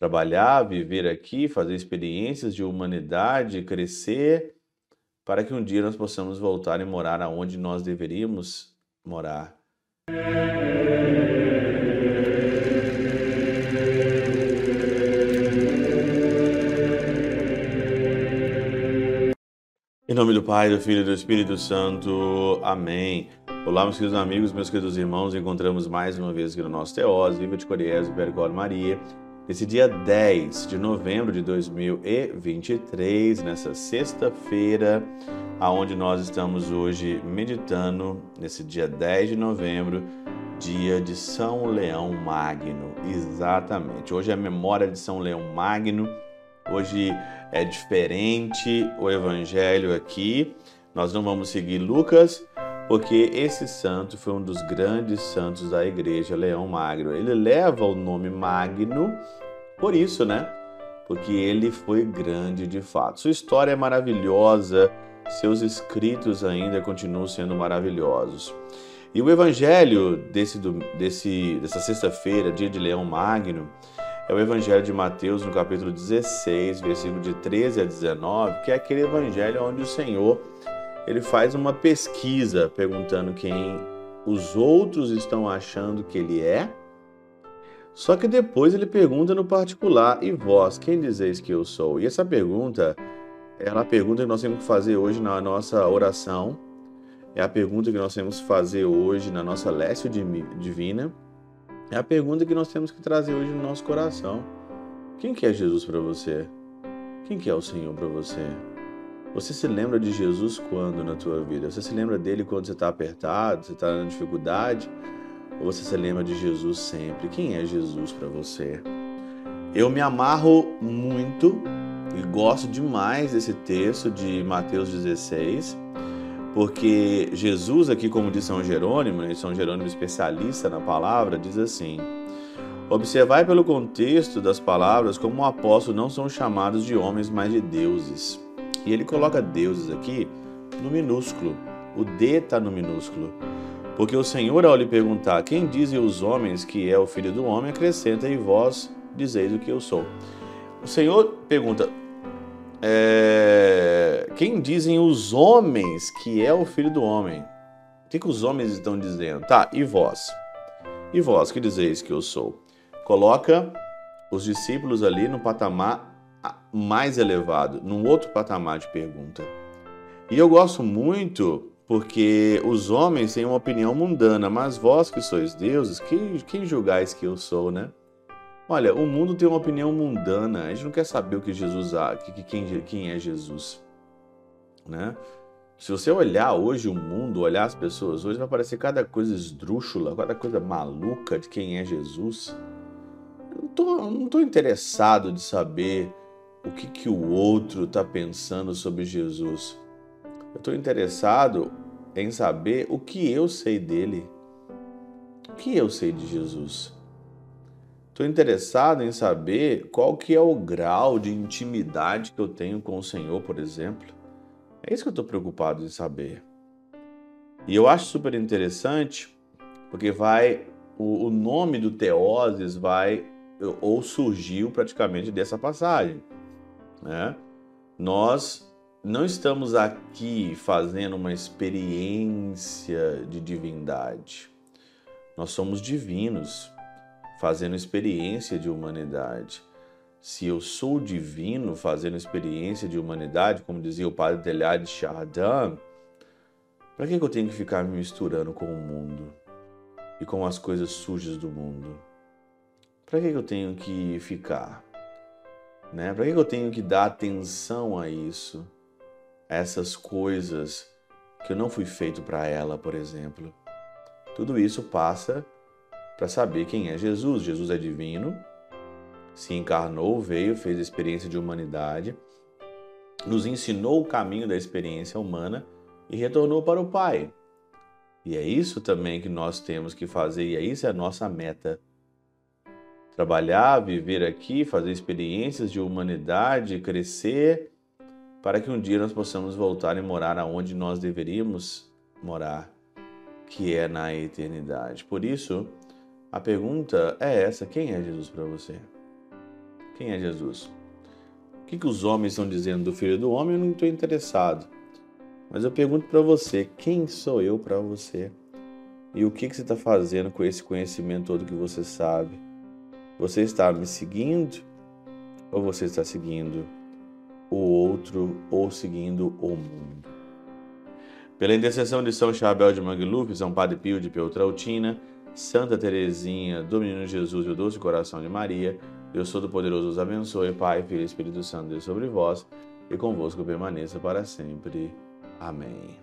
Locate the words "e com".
250.20-250.44